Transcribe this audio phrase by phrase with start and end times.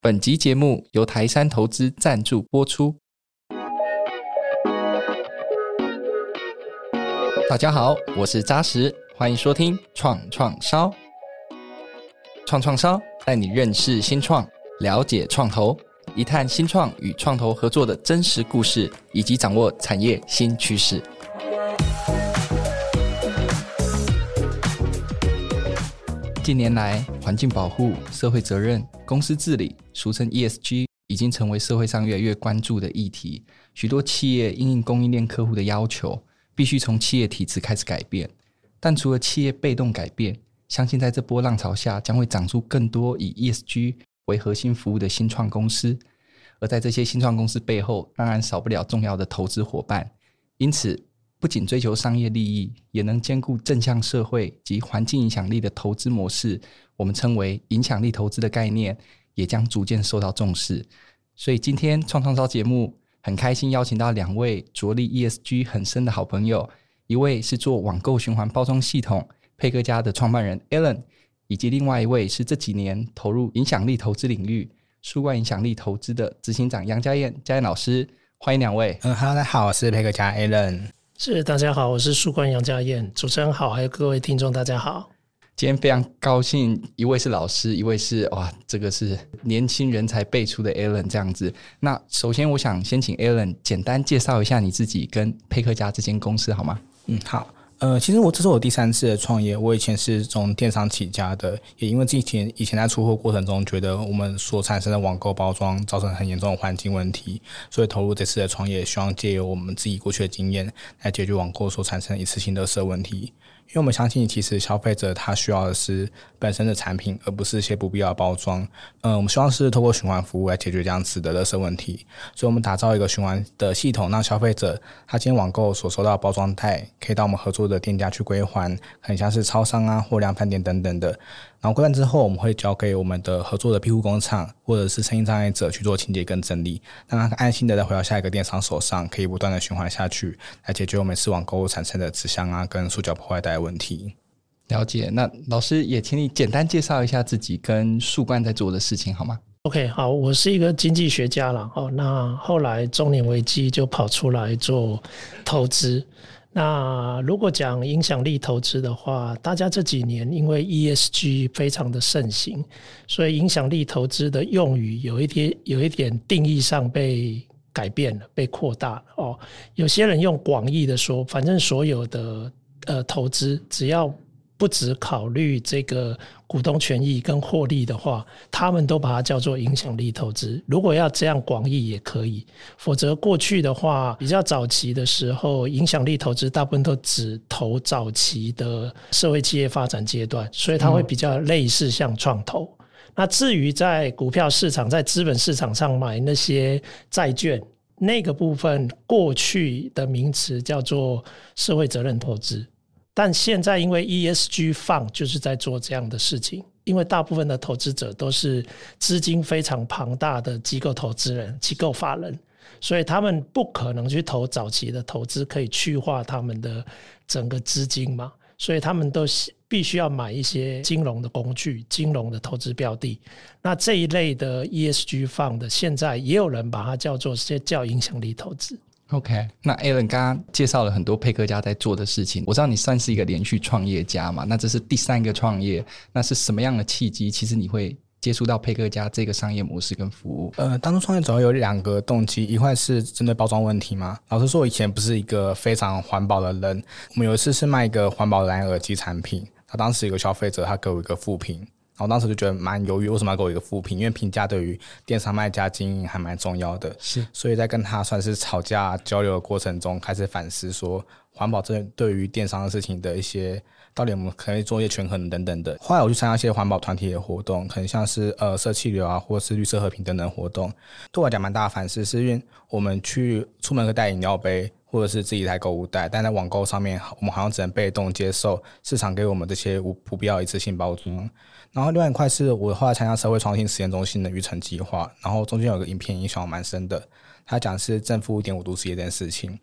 [0.00, 2.94] 本集节目由台山投资赞助播出。
[7.50, 10.94] 大家好，我是扎实，欢迎收听创创烧。
[12.46, 14.48] 创创烧带你认识新创，
[14.78, 15.76] 了解创投，
[16.14, 21.02] 一探新创与创投合作的真实故事，以及掌握产业新趋势。
[26.48, 33.44] 近年来，环境保护、社会责任、公司治理（俗称 ESG） 已经成为社会上越来越关注的议题。
[33.74, 36.24] 许多企业因应供应链客户的要求，
[36.54, 38.30] 必须从企业体制开始改变。
[38.80, 40.34] 但除了企业被动改变，
[40.68, 45.98] 相信在这波浪潮下，将会长出更多以 ESG 为核心服务的新创公司。
[46.60, 50.10] 而在这些新创公司背后，当然少不了重要的投资伙伴。
[50.56, 50.98] 因此，
[51.40, 56.60] 不仅追求商业利益，也能兼顾正向社会及环境影响力的投资模式，
[56.96, 58.96] 我们称为影响力投资的概念，
[59.34, 60.84] 也将逐渐受到重视。
[61.36, 66.68] 所以今天创创烧节目很开心邀请到两位着力 ESG 很深的好朋友，
[67.06, 71.02] 一位是做网购循环包装系统配客嘉的创办人 Alan，
[71.46, 74.68] 以及另外一位是这几年投入影响力投资领域
[75.02, 78.98] 树冠影响力投资的执行长杨佳燕佳燕老师，欢迎两位。
[79.02, 80.97] 嗯哈喽，大家好，我是配客嘉 Alan。
[81.20, 85.10] 是，大家好，我是树冠杨家燕，主持人好，还有各位听众，大家好。
[85.56, 91.52] 今天非常高兴，一位是老师，一位是哇，这个是年轻人才辈出的 Alan 这样子。
[91.80, 96.78] 那首先，我想先请 Alan 简单介绍一下你自己跟佩克家这间公司，好吗？
[97.06, 97.52] 嗯，好。
[97.78, 99.56] 呃，其实我这是我第三次的创业。
[99.56, 113.32] 我以前是从电商起家的，也因为之前以前在出货过程中，觉得我们所产生的网购包装造成很严重的环境问题，所以投入这次的创业，希望借由我们自己过去的经验来解决网购所产生一次性的色问题。
[113.68, 118.66] 因为我们相信，其实消费者他需要的是本身的产品，而不是一些不必要的包装。
[119.02, 122.06] 嗯，我们希望是透过循环服务来解决这样子的垃圾问题。
[122.34, 131.18] 所以，我们打造一个循环的系统，让消费者他今天网购所收到的包装袋，可以到我们合作的店家去归还，很像是超商啊货量饭店等等的。
[131.60, 144.14] 然后归还之后，我们会交给我们的合作的庇护工厂或者是身心障碍者去做清洁跟整理，让他安心的再回到下一个电商手上，可以不断的循环下去，来解决我们视网购物产生的纸箱啊跟塑胶破坏袋的问题。
[144.68, 155.02] 了解，那老师也请你简单介绍一下自己跟树冠在做的事情好吗？OK，好，我是一个经济学家了哦，那后来中年危机就跑出来做
[155.44, 156.06] 投资。
[156.52, 162.64] 那如果讲影响力投资的话，大家这几年因为 ESG 非常的盛行，
[163.06, 167.40] 所以影响力投资的用语有一点有一点定义上被
[167.72, 169.38] 改变了，被扩大了哦。
[169.74, 172.52] 有些人用广义的说，反正所有的
[172.86, 174.12] 呃投资只要。
[174.58, 180.62] 不只考虑这个股东权益跟获利的话，他们都把它叫做影响力投资。
[180.66, 182.44] 如果要这样广义也可以，
[182.76, 192.64] 否则过去的话，比较早期的时候，影响力投资大部分都只投早期的社会企业发展阶段，所以它会比较类似像创投。
[192.64, 192.84] 嗯。
[193.14, 197.62] 那至于在股票市场、在资本市场上买那些债券，
[197.96, 201.24] 那个部分过去的名词叫做
[201.54, 202.66] 社会责任投资。
[203.18, 208.64] 但现在因为 ESG Fund 就是在做这样的事情，因为大部分的投资者都是
[209.00, 212.38] 资金非常庞大的机构投资人、机构法人，
[212.80, 216.84] 所以他们不可能去投早期的投资，可以去化他们的
[217.26, 219.24] 整个资金嘛，所以他们都
[219.66, 223.20] 必须要买一些金融的工具、金融的投资标的。
[223.60, 228.78] 那这一类的 ESG Fund 现在也有人把它叫做些叫影响力投资。
[229.10, 235.82] OK，那 Alan 刚刚介绍了很多配客家在做的事情，我知道你算是一个连续创业家嘛，那这是第三个创业，
[236.12, 237.30] 那是什么样的契机？
[237.30, 240.52] 其实你会接触到配客家这个商业模式跟服务？
[240.56, 244.18] 呃，当初创业主要有两个动机，一块是针对包装问题嘛。
[244.28, 246.84] 老实说，我以前不是一个非常环保的人。
[247.14, 251.66] 我们有一次是卖一个环保蓝牙耳机产品，他当时有个消费者，他给我一个负评。
[251.98, 253.98] 然后当时就觉得蛮犹豫，为什么要给我一个负评？
[253.98, 256.94] 因为评价对于电商卖家经营还蛮重要的。
[257.00, 263.60] 是，所以在跟他算是吵架交流的过程中，开始反思说，环保这对于电商的事情的一些，
[263.98, 265.76] 到底我们可以做一些权衡等等的。
[265.80, 270.70] 后来我去参加一些环保团体的活动，可能像是呃社气流啊，或是绿色和平等等活动，
[271.10, 272.40] 对我来讲蛮大的反思，是因为
[272.70, 274.72] 我们去出门会带饮料杯。
[274.90, 281.14] 或者是自己带购物袋，但在网购上面，我们好像只能被动接受市场给我们这些无不必要一次性包装。
[281.72, 287.06] 然后另外一块是我后来参加社会创新实验中心的育成计划，然后中间有个影片影响我蛮深的，
[287.44, 289.58] 他讲是正负一点五度 C 这件事情。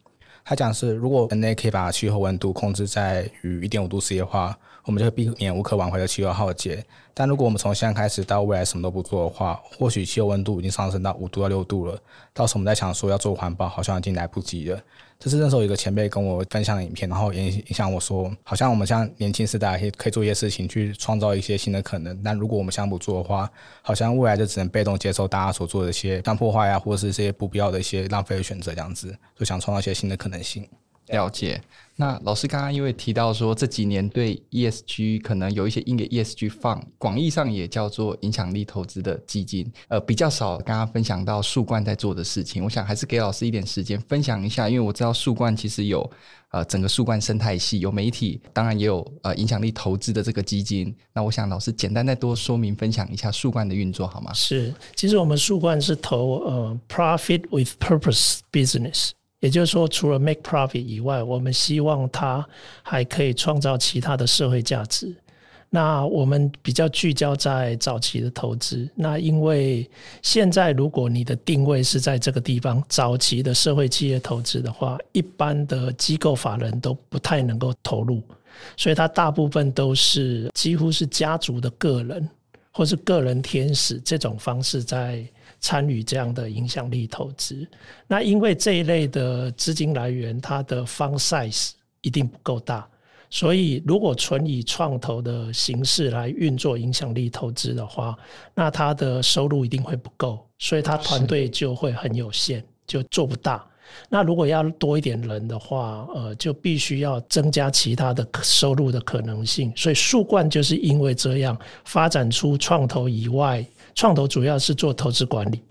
[0.48, 6.84] 他讲是如果人类可以把气候温度控制在于一点五度 C 的话，我们就会避免无可挽回的气候浩劫。
[7.14, 11.98] 但如果我们从现在开始到未来什么都不做的话，或许气候温度已经上升到五度到六度了，
[12.34, 14.80] 到时候我们在想说要做环保，好像已经来不及了。
[15.18, 22.22] 这是那时候有一个前辈跟我分享的影片，然后也影响我说，好像我们像年轻时代可以做一些事情去创造一些新的可能。
[22.22, 23.50] 但如果我们现在不做的话，
[23.82, 30.68] 好像未来就只能被动接受大家所做的一些像破坏啊，或者是这些不必要的一些浪费的选择这样子，就想创造一些新的可能性。
[31.08, 31.62] 了解。
[31.98, 42.62] 那老师刚刚因为提到说这几年对 ESG 可能有一些因为 ESG Fund，广义上也叫做影响力投资的基金，呃，比较少刚刚分享到树冠在做的事情。
[42.66, 46.12] 我想还是给老师一点时间分享一下，因为我知道树冠其实有
[46.52, 50.94] 呃整个树冠生态系，有媒体，当然也有呃影响力投资的这个基金。
[51.14, 54.34] 那我想老师简单再多说明分享一下树冠的运作好吗？
[54.34, 59.12] 是，其实我们树冠是投呃 Profit with Purpose Business。
[59.46, 62.44] 也就是说，除了 make profit 以外，我们希望它
[62.82, 65.16] 还可以创造其他的社会价值。
[65.70, 68.90] 那我们比较聚焦在早期的投资。
[68.96, 69.88] 那因为
[70.24, 78.24] 现在如果你的定位是在这个地方，早期的社会企业投资的话，一般的机构法人都不太能够投入，
[78.76, 82.28] 所以它大部分都是几乎是家族的个人
[82.72, 85.24] 或是个人天使这种方式在。
[85.66, 87.68] 参与这样的影响力投资，
[88.06, 91.72] 那因为这一类的资金来源，它的 fund size
[92.02, 92.88] 一定不够大，
[93.32, 98.16] 所以如果纯以创投的形式来运作影响力投资的话，
[98.54, 103.68] 那它的收入一定会不够，所以它团队就会很有限，就做不大。
[104.08, 109.74] 那如果要多一点人的话，呃，就必须要增加其他的收入的可能性。
[109.76, 113.66] 所以树冠就是因为这样发展出创投以外。
[113.96, 115.62] 创投主要是做投资管理，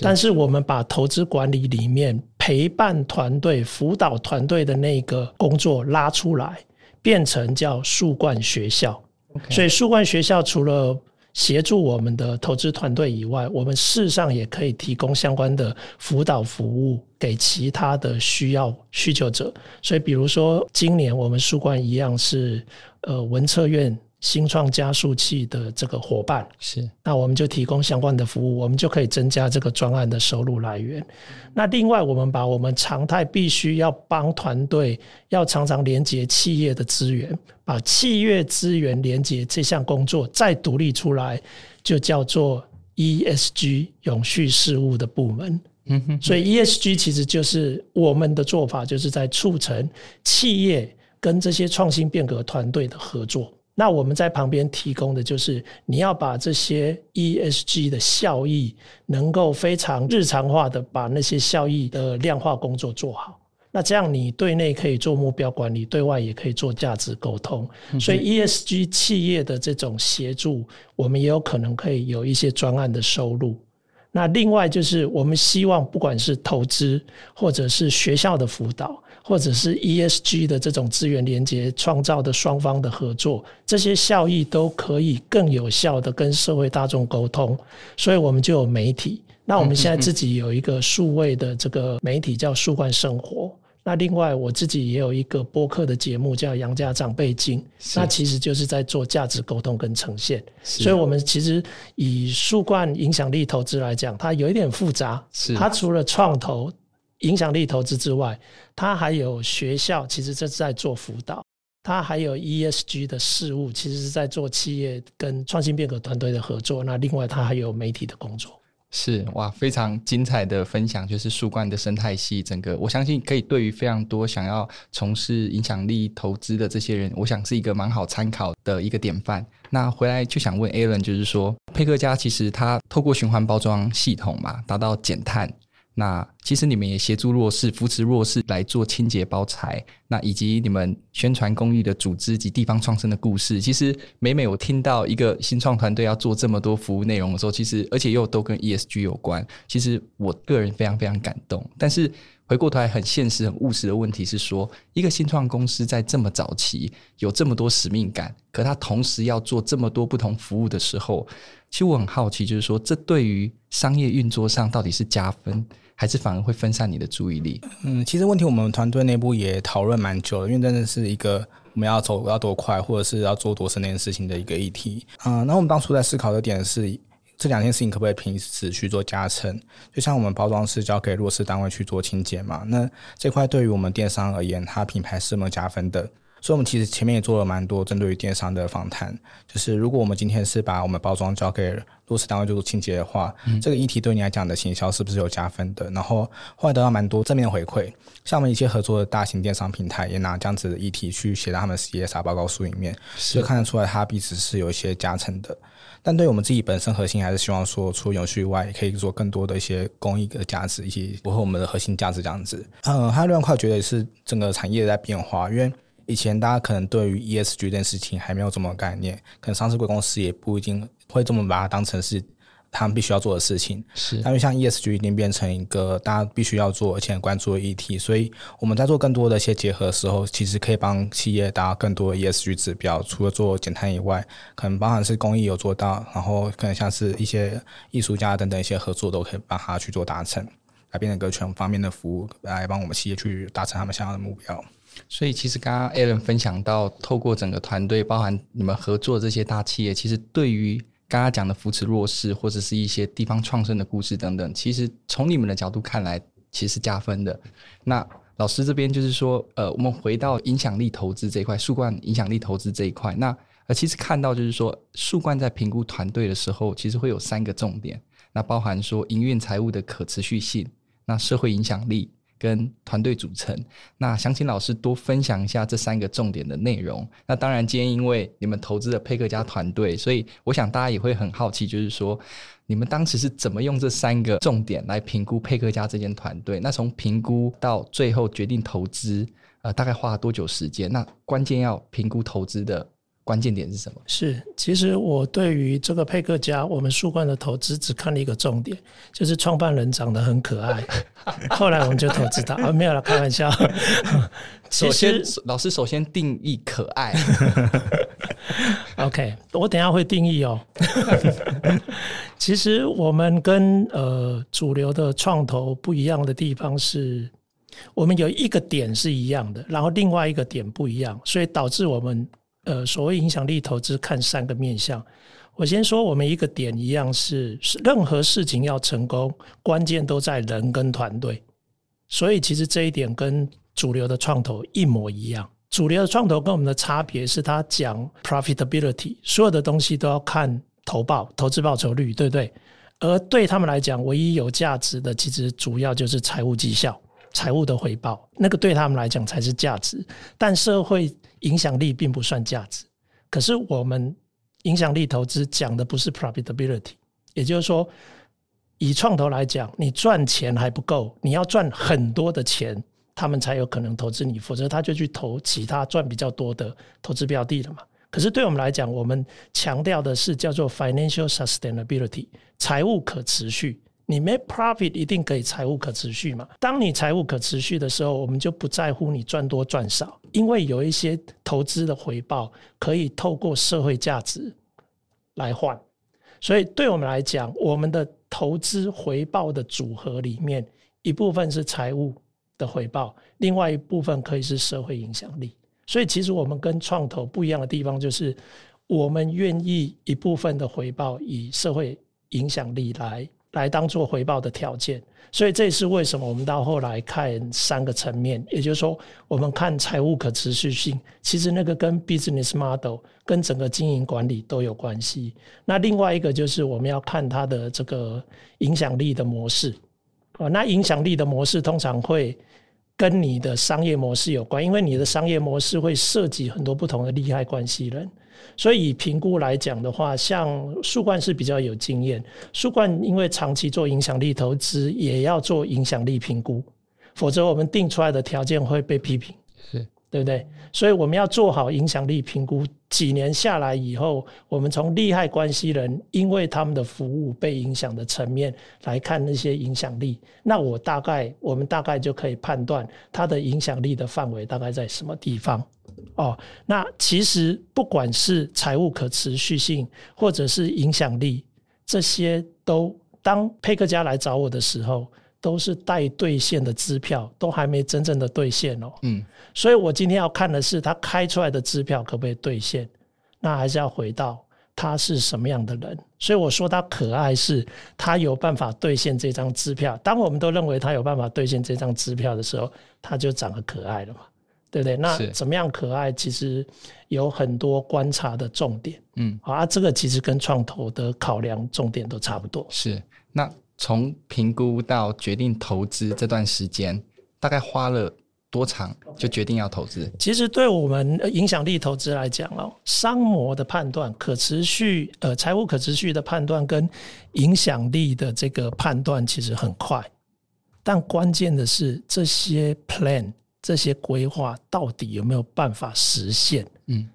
[0.00, 6.58] 但是我们把投资管理里面陪伴团队、辅导团队的那个工作拉出来，
[7.02, 9.02] 变成叫树冠学校。
[9.50, 10.96] 所以树冠学校除了
[11.32, 19.52] 协助我们的投资团队以外，我们事实上也可以提供相关的辅导服务给其他的需要需求者。
[19.82, 22.64] 所以，比如说今年我们树冠一样是
[23.00, 23.98] 呃文策院。
[24.22, 31.04] 新创加速器的这个伙伴是，那我们就提供相关的服务，我们就可以增加这个专案的收入来源。
[31.52, 34.98] 那另外，我们把我们常态必须要帮团队
[35.28, 41.42] 要常常连接企业的资源，把企业资源连接这项工作再独立出来，
[41.82, 42.64] 就叫做
[42.94, 45.60] ESG 永续事务的部门。
[45.86, 49.90] 嗯哼，所以 ESG 其实就是我们的做法，就是在促成
[50.22, 50.88] 企业
[51.18, 53.52] 跟这些创新变革团队的合作。
[53.82, 58.76] 那我们在旁边提供的就是，你要把这些 ESG 的效益
[59.06, 63.40] 能够非常日常化的把那些效益的量化工作做好。
[63.72, 67.68] 那这样你对内可以做目标管理，对外也可以做价值沟通。
[67.98, 70.64] 所以 ESG 企业的这种协助，
[70.94, 73.58] 我们也有可能可以有一些专案的收入。
[74.12, 79.02] 那另外就是，我们希望不管是投资或者是学校的辅导。
[79.24, 87.56] 或者是 ESG 的这种资源连接创造的双方的合作，这些效益都可以更有效的跟社会大众沟通，
[87.96, 89.22] 所以我们就有媒体。
[89.44, 93.50] 那我们现在自己有一个数位的这个媒体叫树冠生活。
[93.84, 97.64] 那另外我自己也有一个播客的节目叫杨家长辈经，
[97.96, 100.40] 那其实就是在做价值沟通跟呈现。
[100.62, 101.60] 所以我们其实
[101.96, 105.20] 以树冠影响力投资来讲，它有一点复杂。
[105.32, 106.72] 是它除了创投。
[107.22, 108.38] 影响力投资之外，
[108.76, 111.42] 它还有学校，其实这是在做辅导；
[111.82, 116.84] 它还有 ESG 的事务，其实是在做企业跟创新变革团队的合作。
[116.84, 118.58] 那另外，它还有媒体的工作。
[118.94, 122.42] 是哇，非常精彩的分享，就是树冠的生态系。
[122.42, 129.46] 整个我相信可以对于非常多想要从事影响力投资的这些人，我想是一个蛮好参考的一个典范。
[129.70, 135.50] 那回来就想问 Alan，就是说配客家其实它透过循环包装系统嘛，达到减碳。
[135.94, 143.60] 那其实你们也协助弱势、扶持弱势来做清洁包材，那以及你们宣传公益的组织及地方创生的故事。
[143.60, 151.62] 其实每每我听到一个新创团队要做这么多服务内容的时候，其实而且又都跟 ESG 有关，其实我个人非常非常感动。
[151.76, 152.10] 但是
[152.46, 161.26] 回过头来，很现实、很务实的问题是说，一个新创公司在这么早期有这么多使命感，可他同时要做这么多不同服务的时候，
[161.70, 165.64] 其实我很好奇，就是说这对于商业运作上到底是加分？
[165.94, 167.60] 还是反而会分散你的注意力。
[167.84, 175.06] 嗯，其实问题我们团队内部也讨论蛮久了，因为真的是一个我们要走要多快，或者是要做多深那件事情的一个议题。
[175.24, 176.98] 嗯，那我们当初在思考的点是，
[177.38, 179.58] 这两件事情可不可以平时去做加成？
[179.92, 186.08] 就像我们包装是交给弱势单位去做清洁嘛，那这块对于我们电商而言，它品牌是没有加分的。
[186.42, 189.16] 所以，我们其实前面也做了蛮多针对于电商的访谈。
[189.46, 191.72] 就是如果我们今天是把我们包装交给
[192.08, 195.88] 落实单位做清洁的话，嗯、这个议题对你来讲的行销是不是有加分的？
[195.92, 197.92] 然后后来得到蛮多正面的回馈。
[198.24, 202.96] 像我们一些合作的大型电商平台，也拿这样子的议题去写到他们 CSR 报告书里面，
[203.30, 205.56] 就看得出来它彼此是有一些加成的。
[206.02, 212.66] 但对我们自己本身核心，还是希望说，除了永续以外，也可以做更多的一些公益的价值，以及符合我们的核心价值这样子。
[212.82, 215.72] 嗯，还有另外一块，觉得也是整个产业在变化，因为
[216.12, 222.22] 以前大家可能对于 ESG 这件事情还没有这么概念，可能上市贵公司也不一定会这么把它当成是。
[222.74, 233.02] 他们必须要做的事情是，因为像 ESG 已经变成一个大家必须要做而且很关注的议题，所以我们在做更多的一些结合的时候，其实可以帮企业达到更多的 ESG 指标。
[233.02, 240.42] 除了做减碳以外，可能包含是公益有做到，然后可能像是一些艺术家等等一些合作都可以帮他去做达成，
[240.92, 244.64] 来变成一个全方面的服务，来帮我们企业去达成他们想要的目标。
[245.14, 256.18] 所以，其实刚刚 Alan 分享到，透过整个团队，包含你们合作这些大企业，其实对于刚刚讲的扶持弱势，或者是一些地方创生的故事等等，其实从你们的角度看来，
[256.50, 257.38] 其实加分的。
[257.84, 258.04] 那
[258.38, 268.00] 老师这边就是说，呃，我们回到影响力投资这一块，树冠影响力投资这一块，那呃，其实看到就是说，树冠在评估团队的时候，其实会有三个重点，
[268.32, 270.66] 那包含说营运财务的可持续性，
[271.04, 272.10] 那社会影响力。
[272.42, 273.56] 跟团队组成，
[273.98, 277.08] 那想请老师多分享一下这三个重点的内容。
[277.24, 282.18] 那当然，今天因为你们投资了佩克家团队，所以我想大家也会很好奇，就是说
[282.66, 286.58] 你们当时是怎么用这三个重点来评估佩克家这间团队？
[286.58, 289.24] 那从评估到最后决定投资，
[289.60, 290.90] 呃，大概花了多久时间？
[290.90, 292.84] 那关键要评估投资的。
[293.24, 294.00] 关键点是什么？
[294.06, 298.76] 是，其实我对于这个佩克家，我们树冠的投资只看了一个重点，
[299.12, 300.84] 就是创办人长得很可爱。
[301.50, 303.48] 后来我们就投资他啊，没有了，开玩笑。
[304.70, 307.14] 首先，老师首先定义可爱。
[308.96, 310.58] OK，我等一下会定义哦。
[312.36, 317.30] 其实我们跟呃主流的创投不一样的地方是，
[317.94, 322.26] 我们有一个点是一样的，然后另外一个点不一样，所以导致我们。
[322.64, 325.04] 呃，所谓影响力投资看三个面向。
[325.54, 331.42] 我先说，我们一个点一样是，是任何事情要成功，关键都在人跟团队。
[332.08, 335.48] 所以其实这一点跟主流的创投一模一样。
[335.70, 342.52] 主流的创投跟我们的差别是，他讲 profitability，所有的东西都要看投报、投资报酬率，对不对？
[343.00, 347.00] 而对他们来讲，唯一有价值的，其实主要就是财务绩效、
[347.32, 350.04] 财务的回报，那个对他们来讲才是价值。
[350.38, 352.84] 但社会影响力并不算价值，
[353.30, 354.14] 可是我们
[354.62, 356.92] 影响力投资讲的不是 profitability，
[357.34, 357.88] 也就是说，
[358.78, 362.80] 以创投来讲，你赚钱还不够，你要赚很多的钱，
[363.14, 367.78] 他们才有可能投资你，否则他就去投其他赚比较多的投资标的了嘛。
[368.08, 373.81] 可是对我们来讲，我们强调的是叫做 financial sustainability，财务可持续。
[374.06, 376.48] 你没 profit 一定可以财务可持续嘛？
[376.58, 384.54] 当你财务可持续的时候，我们就不在乎你赚多赚少，因为有一些投资的回报可以透过社会价值
[385.34, 385.80] 来换。
[386.40, 390.66] 所以对我们来讲，我们的投资回报的组合里面，
[391.02, 392.14] 一部分是财务
[392.58, 395.56] 的回报，另外一部分可以是社会影响力。
[395.86, 398.36] 所以其实我们跟创投不一样的地方，就是
[398.88, 401.96] 我们愿意一部分的回报以社会
[402.30, 403.28] 影响力来。
[403.52, 415.34] 来当做回报的条件，所以这也是为什么我们到后来看三个层面，也就是说，我们看财务可持续性，其实那个跟 business model、跟整个经营管理都有关系。
[415.64, 418.22] 那另外一个就是我们要看它的这个
[418.58, 419.74] 影响力的模式，
[420.38, 422.36] 哦，那影响力的模式通常会
[422.96, 428.08] 跟你的商业模式有关，因为你的商业模式会涉及很多不同的利害关系人。
[428.56, 432.22] 所以以评估来讲的话，像树冠是比较有经验。
[432.52, 436.62] 树冠因为长期做影响力投资，也要做影响力评估，
[437.14, 439.34] 否则我们定出来的条件会被批评，
[439.70, 440.46] 是对不对？
[440.74, 442.66] 所以我们要做好影响力评估。
[442.90, 448.54] 几年下来以后，我们从利害关系人因为他们的服务被影响的层面
[448.84, 455.64] 来看那些影响力，那我大概我们大概就可以判断它的影响力的范围大概在什么地方。
[456.16, 461.46] 哦，那其实不管是财务可持续性，或者是影响力，
[461.86, 465.06] 这些都当配客嘉来找我的时候，
[465.42, 468.90] 都是待兑现的支票，都还没真正的兑现哦。
[469.02, 469.22] 嗯，
[469.52, 472.88] 所以我今天要看的是他开出来的支票可不可以兑现，
[473.40, 474.42] 那还是要回到
[474.74, 475.98] 他是什么样的人。
[476.18, 477.66] 所以我说他可爱，是
[477.98, 479.96] 他有办法兑现这张支票。
[479.98, 482.72] 当我们都认为他有办法兑现这张支票的时候，
[483.02, 484.20] 他就长得可爱了嘛。
[484.70, 484.96] 对不对？
[484.96, 486.10] 那怎么样可爱？
[486.10, 486.66] 其实
[487.08, 488.98] 有很多观察的重点。
[489.16, 492.66] 嗯，啊，这个其实跟创投的考量重点都差不多。
[492.70, 493.02] 是。
[493.32, 497.02] 那从评估到决定投资这段时间，
[497.40, 498.08] 大概花了
[498.48, 500.08] 多长就决定要投资？
[500.20, 506.88] 其实对我们影响力投资来讲哦，商模的判断、可持续呃财务可持续的判断跟
[507.32, 510.00] 影响力的这个判断其实很快，
[510.84, 513.32] 但关键的是这些 plan。
[513.60, 516.64] 这些规划到底有没有办法实现？
[516.86, 517.08] 嗯，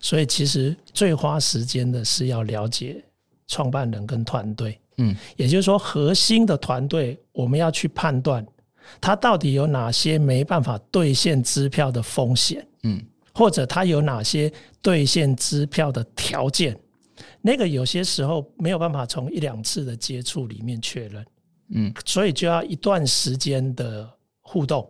[0.00, 3.04] 所以其实最花时间的是要了解
[3.46, 4.80] 创办人跟团队。
[4.98, 8.46] 嗯，也就是说，核心的团队我们要去判断
[9.00, 12.66] 他到底有哪些没办法兑现支票的风险。
[12.82, 13.02] 嗯，
[13.34, 14.52] 或者他有哪些
[14.82, 16.78] 兑现支票的条件？
[17.40, 21.26] 那个有些时候没有办法从一两次的接触里面确认。
[21.70, 24.08] 嗯，所以就要一段时间的
[24.40, 24.88] 互动。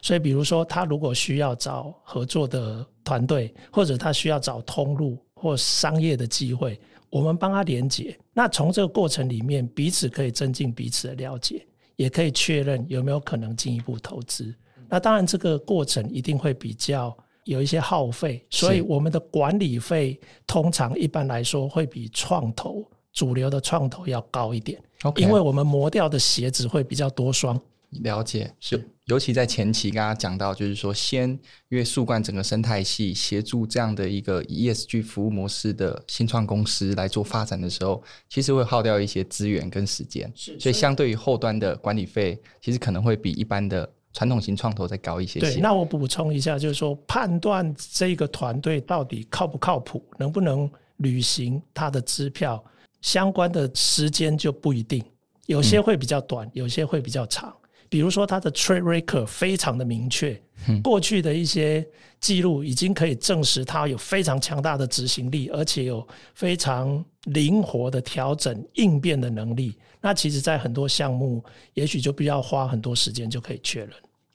[0.00, 6.78] 所以，比如说，他如果需要找合作的团队，或者他需要找通路或商业的机会，
[7.14, 8.18] 我们帮他连接。
[8.32, 14.52] 那从这个过程里面，彼此可以增进彼此的了解，也可以确认有没有可能进一步投资。
[14.88, 24.82] 那当然，这个过程一定会比较有一些耗费，所以我们的管理费通常一般来说会比创投主流的创投要高一点，
[25.14, 27.56] 因为我们磨掉的鞋子会比较多双。
[28.02, 28.88] 了解是。
[29.06, 31.28] 尤其在前期，刚刚讲到，就是说，先
[31.68, 45.52] 因为树冠整个生态系协助这样的一个 ESG 服务模式的新创公司来做发展的时候，其实会耗掉一些资源跟时间，所以相对于后端的管理费，其实可能会比一般的传统型创投再高一些些。
[45.52, 52.64] 对，那我补充一下，就是说，判断这个团队到底靠不靠谱，能不能履行他的支票，
[53.02, 55.04] 相关的时间就不一定，
[55.44, 57.54] 有些会比较短，有些会比较长。
[57.94, 60.36] 比如说，他的 track record 非常的明确，
[60.82, 61.86] 过去的一些
[62.18, 69.78] 记录已经可以证实他有非常强大的执行力，而且有非常灵活的调整应变的能力。
[70.00, 71.40] 那其实，在很多项目，
[71.74, 73.90] 也许就必要花很多时间就可以确认。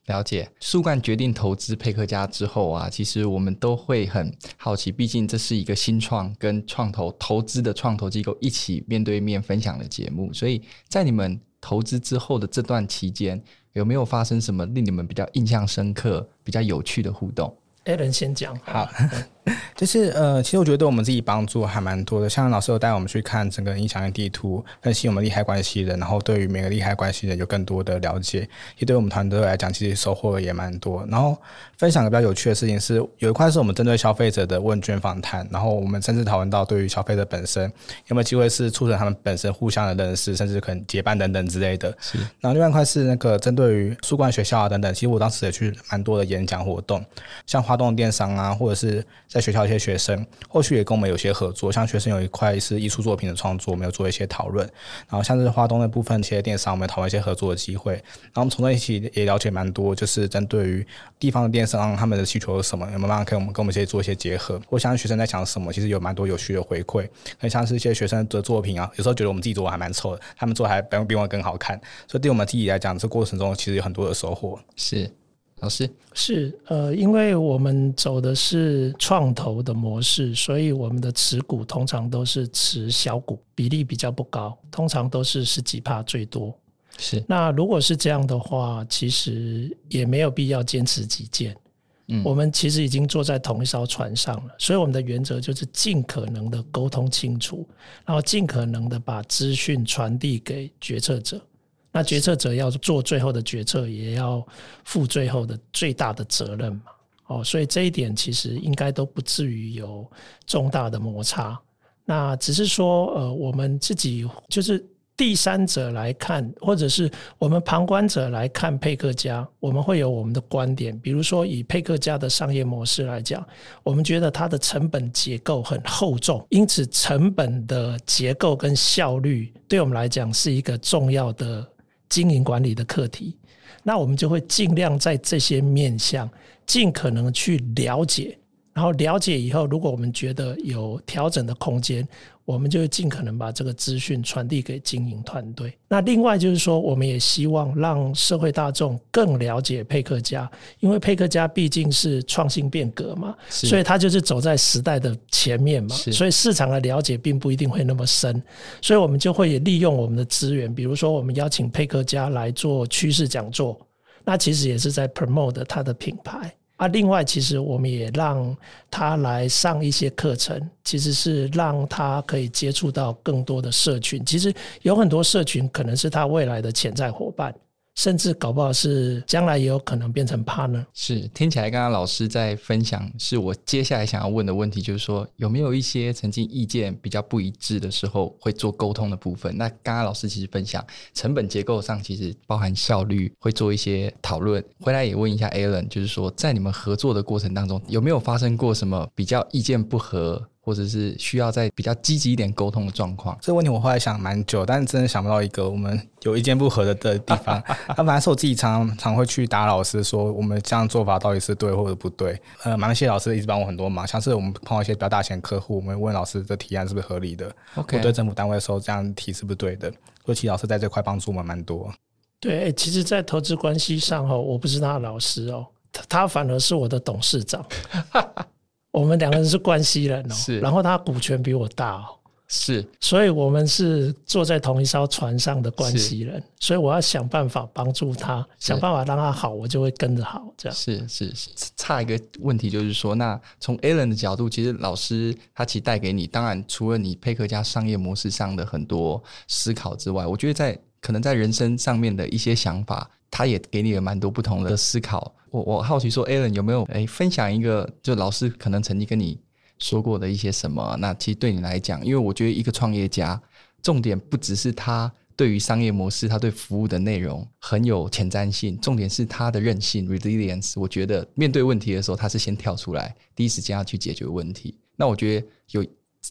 [0.06, 11.38] 了解，树冠决定投资佩克家之后啊，其实我们都会很好奇，毕竟这是一个新创跟创投投资的创投机构一起面对面分享的节目，所以在你们。
[11.62, 13.42] 投资之后的这段期间，
[13.74, 18.56] 有没有发生什么令你们比较印象深刻、比较有趣的互动？Allen 先讲。
[18.64, 18.90] 好。
[19.76, 22.30] 就是呃，其实我觉得对我们自己帮助还蛮多的。
[22.30, 28.48] 像老师有带我们去看整个影响力地图，分析我们利害关系人，然后对于每个利害关系人有更多的了解。
[28.78, 31.06] 也对我们团队来讲，其实收获也蛮多。
[31.10, 31.38] 然后
[31.78, 37.64] 分享个比较有趣的事情是，有一块是我们针对消费者的问卷访谈，然后我们甚至讨论到对于消费者本身
[38.08, 41.96] 有没有机会是促成他们本身互相的认识，甚至可能结伴等等之类的。
[42.00, 42.18] 是。
[42.40, 47.04] 然后另外一块是那个针对于树冠学校啊等等，其实我当时也去蛮多的演讲活动，
[47.46, 49.60] 像花东电商啊，或者是在学校。
[49.70, 54.66] 一些学生后续也跟我们有些合作，像学生有一块是艺术作品的创作，我们有做一些讨论。
[55.08, 57.94] 然后像是花东的部分，其实电商我们讨论一些合作的机会。
[57.94, 60.88] 然后我们从那一起也了解蛮多，就是针对于
[61.20, 64.60] 地方的电商他们的需求是什么，有没有办法可以我们跟我们一些做一些结合？
[64.66, 67.08] 或像学生在讲什么，其实有蛮多有趣的回馈。
[67.38, 71.80] 很像是一些学生的作品啊，有时候觉得我们自己做还蛮丑的，他们做的还比我更好看。
[72.08, 74.60] 所以对我们自己来讲，这过程中其实有很多的收获。
[74.76, 75.12] 是。
[75.62, 86.58] 老师是呃，因为我们走的是创投的模式，所以我们的持股通常都是持小股，比例比较不高，通常都是十几帕最多。
[86.98, 91.56] 是那如果是这样的话，其实也没有必要坚持己见。
[92.08, 97.68] 嗯，我们其实已经坐在同一艘船上了，所以我们的原则就是尽可能的沟通清楚，
[98.06, 101.40] 然后尽可能的把资讯传递给决策者。
[102.00, 104.42] 那决策者要做最后的决策，也要
[104.86, 106.84] 负最后的最大的责任嘛。
[107.28, 110.10] 哦，所以这一点其实应该都不至于有
[110.46, 111.60] 重大的摩擦。
[112.06, 114.82] 那只是说，呃，我们自己就是
[115.18, 120.98] 第三者来看，或者是我们旁观者来看佩克家，我们会有我们的观点。
[121.00, 123.46] 比如说，以佩克家的商业模式来讲，
[123.84, 131.68] 我们觉得它的成本结构很厚重，因此成本的结构跟效率，对我们来讲是一个重要的。
[132.10, 133.38] 经营管理的课题，
[133.84, 136.30] 那我们就会尽量在这些面向
[136.66, 138.38] 尽可能去了解，
[138.80, 142.08] 然后了解以后，如果我们觉得有调整的空间。
[142.46, 145.72] 我们就会尽可能把这个资讯传递给经营团队。
[145.88, 158.42] 那另外就是说，我们也希望让社会大众更了解佩克家，因为佩克家毕竟是创新变革嘛，所以它就是走在时代的前面嘛，所以市场的了解并不一定会那么深。
[158.82, 163.80] 所以我们就会利用我们的资源，比如说我们邀请佩克家来做趋势讲座，
[164.26, 166.52] 那其实也是在 promote 它的品牌。
[166.80, 168.56] 啊，另外其实我们也让
[168.90, 174.24] 他来上一些课程，其实是让他可以接触到更多的社群。
[174.26, 177.54] 其实有很多社群可能是他未来的潜在伙伴。
[178.00, 180.86] 甚至搞不好是将来也有可能变成 partner。
[180.94, 189.54] 是听起来，刚刚老师在分享，是我接下来想要问的问题，就是说有没有一些曾经意见比较不一致的时候会做沟通的部分？
[189.58, 190.82] 那刚刚老师其实分享
[191.14, 194.64] 成本结构上，其实包含效率，会做一些讨论。
[194.80, 200.48] 回来也问一下 Alan，就是说在你们合作的过程当中，有没有发生过什么比较意见不合？
[200.70, 207.60] 或者是需要在比较积极一点沟通的状况，这个问题我后来想蛮久，但是真的想不到一个我们有意见不合的的地方。
[207.88, 212.40] 他本来是我自己常常会去打老师，说我们这样做法到底是对或者不对。
[212.62, 219.90] 呃，蛮谢谢老师一直帮我很多忙，像是我们碰到一些比较大型的客户，我们问老师这提案是不是合理的？OK，我对政府单位的时候这样提是不是对的？
[220.24, 221.92] 所以其实老师在这块帮助我们蛮多。
[222.40, 225.66] 对，其实，在投资关系上哦，我不是他的老师哦，
[226.08, 227.66] 他反而是我的董事长。
[228.92, 232.06] 我们两个人是关系人哦，是，然后他股权比我大哦，
[232.48, 240.76] 是，所以我们是坐在同一艘船上的关系人，所以我要想办法帮助他，想办法让他好，我就会跟着好，这样。
[240.76, 253.10] 是是是，差一个问题就是说，那从 Alan 的角度，其实老师他其实带给你，当然除了你配客嘉商业模式上的很多思考之外，我觉得在可能在人生上面的一些想法。
[253.32, 255.32] 他也给你了蛮多不同的思考。
[255.52, 259.40] 我我好奇说，Alan 有没有诶分享一个，就老师可能曾经跟你
[259.78, 260.98] 说过的一些什么？
[261.00, 263.42] 那其实对你来讲，因为我觉得一个创业家，
[263.82, 270.80] 重点不只是他对于商业模式，他对服务的内容很有前瞻性，重点是他的韧性 （resilience）。
[270.80, 274.78] 我觉得面对问题的时候，他是先跳出来，第一时间要去解决问题。
[274.98, 275.86] 那我觉得有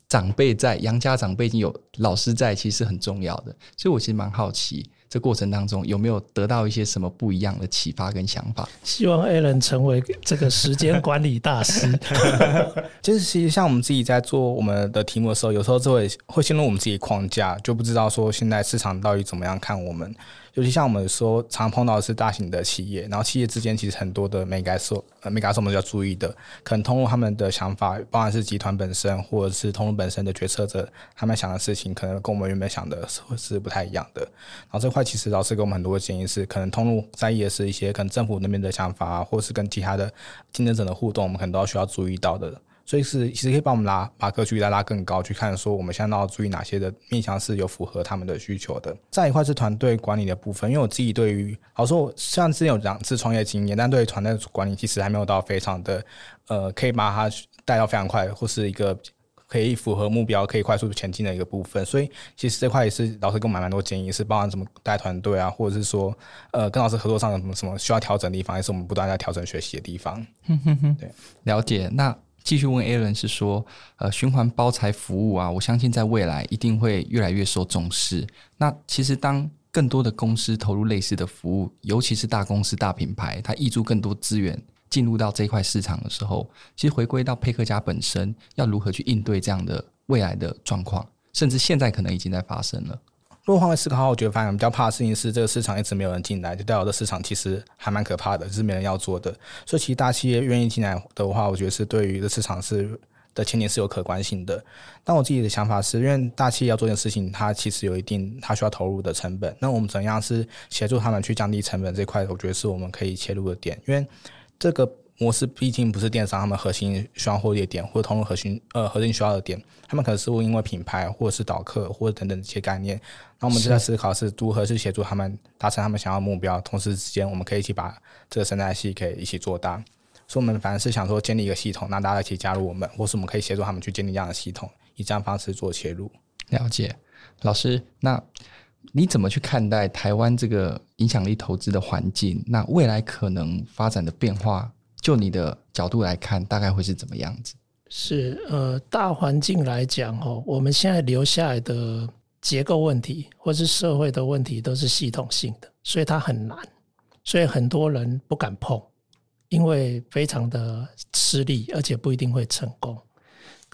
[0.06, 3.56] 长辈在，杨家长辈已经有老师在，其实是很重要的。
[3.76, 4.90] 所以我其实蛮好奇。
[5.08, 8.68] 这过程当中有没有得到一些什么不一样的启发跟想法？
[8.82, 11.98] 希望 Alan 成为这个时间管理大师。
[13.00, 20.14] 就是其实像我们自己在做我们的题目的时候，有时候就会会陷入我们自己框架，就不知道说现在市场到底怎么样看我们。
[20.58, 34.20] 尤其像我们说，常碰到的是大型的企业，然后企业之间其实很多的眉角数，呃，眉角数我们要注意的，可能通过他们的想法，包含是集团本身，或者是通路本身的决策者，他们想的事情，可能跟我们原本想的是是不太一样的。
[34.22, 40.12] 然后这块其实老师给我们很多的建议是，可能通路在意的是一些可能政府那边的想法，或是跟其他的
[40.52, 42.60] 竞争者的互动，我们可能都要需要注意到的。
[42.88, 48.96] 所以是其实可以帮我们拉把格局再拉更高，去看说我们现在要注意哪些的面向是有符合他们的需求的。
[49.10, 56.02] 再一块是团队管理的部分，因为我自己对于，好说我虽然之前有两次创业经验，但对于团队管理其实还没有到非常的
[56.46, 58.98] 呃，可以把它带到非常快，或是一个
[59.46, 61.84] 可以符合目标、可以快速前进的一个部分。
[61.84, 66.16] 所以其实这块也是老师给我们蛮多建议，是包含怎么带团队啊，或者是说
[66.52, 70.26] 呃跟老师合作上有什么什么需要调整的地方，也是我们不断在调整学习的地方。
[70.46, 72.16] 哼哼哼，对，了解那。
[72.48, 73.62] 继续问 Alan 是说，
[73.96, 78.26] 呃，循环包材服务啊，我相信在未来一定会越来越受重视。
[78.56, 84.58] 那其实当更多的公司投入类似的服务，尤其是大公司、大品牌，它挹注更多资源
[84.88, 92.98] 进入到这块市场的时候，其实回归到配客家本身，要如何去应对这样的未来的状况，甚至现在可能已经在发生了。
[93.48, 99.34] 如果换位思考的话，我觉得反而比较怕的事情是，这个市场一直没有人进来，就代表这市场其实还蛮可怕的，就是没人要做的。
[99.64, 103.00] 所以，其实大企业愿意进来的话，我觉得是对于这市场是
[103.34, 104.62] 的前景是有可观性的。
[105.02, 109.56] 但我自己的想法是，因为大企业要做一件事情，它其实有一定它需要投入的成本。
[109.58, 114.06] 那我们怎样是协助他们去降低成本这块，我觉得是我们可以切入的点，因为
[114.58, 114.86] 这个。
[115.18, 123.00] 模式毕竟不是电商他们核心需要获利的点，或者通过核心呃核心需要的点，他们可能是会因为品牌或者是导客或者等等这些概念，
[123.40, 127.96] 那我们就在思考是如何去协助他们达成他们想要的目标，同时之间我们可以一起把
[128.30, 129.82] 这个生态系可以一起做大。
[130.28, 136.10] 所以，我们反而是想说建立一个系统，让大家一起加入我们，或是我们可以协助他们去建立这样的系统，以这样方式做切入。
[136.50, 136.94] 了解，
[137.40, 138.22] 老师，那
[138.92, 142.44] 你怎么去看待台湾这个影响力投资的环境？
[142.46, 144.70] 那未来可能发展的变化？
[145.00, 147.54] 就你的角度来看，大概会是怎么样子？
[147.90, 152.06] 是呃，大环境来讲哦，我们现在留下来的
[152.42, 156.58] 结构问题或是社会的问题都是系统性的，所以它很难，
[157.24, 158.78] 所以很多人不敢碰，
[159.48, 162.94] 因为非常的吃力，而且不一定会成功。